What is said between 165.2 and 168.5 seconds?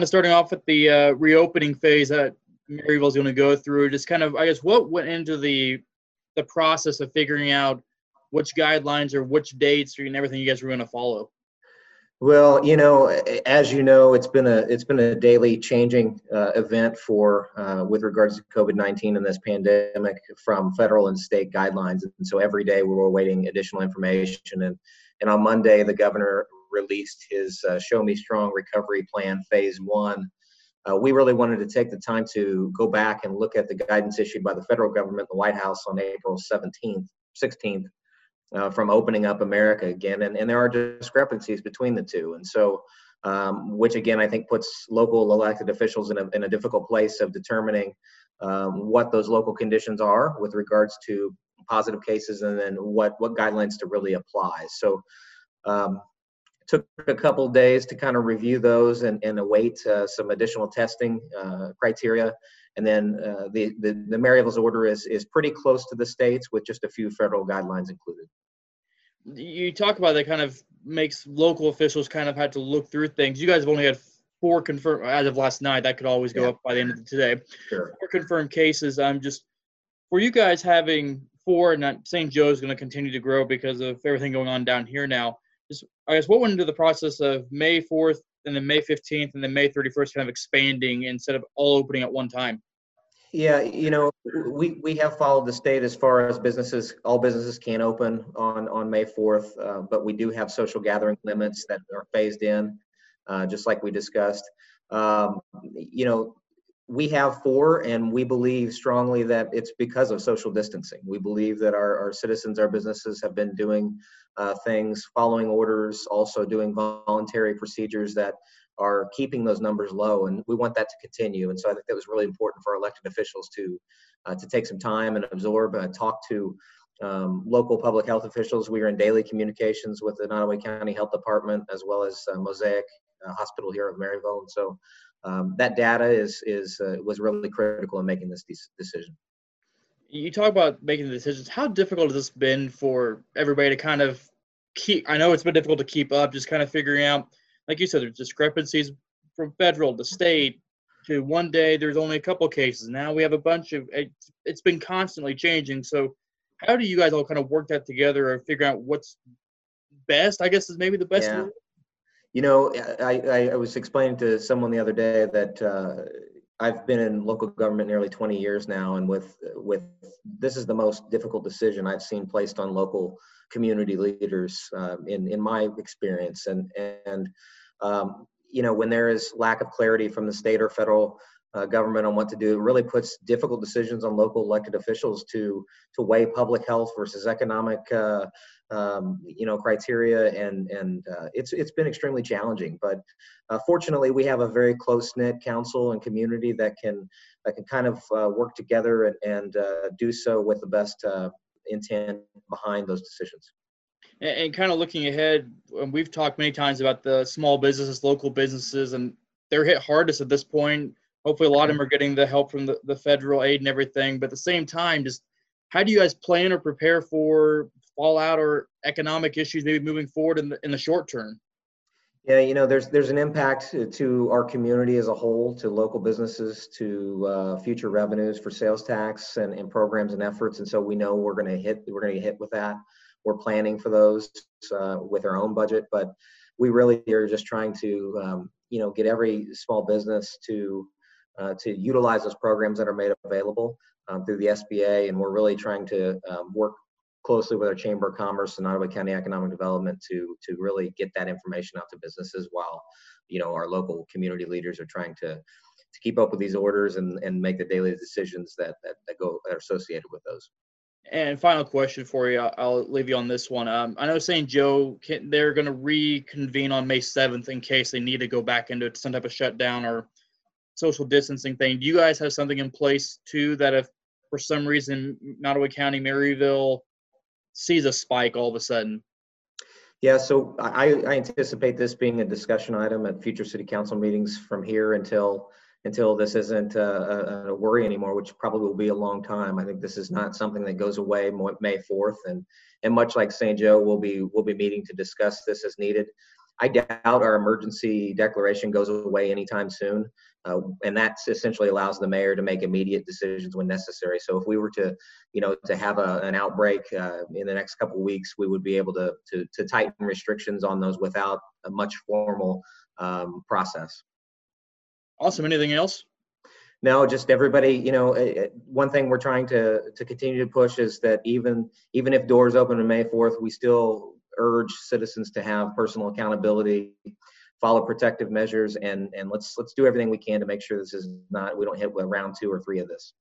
that uh, I've been in local government nearly 20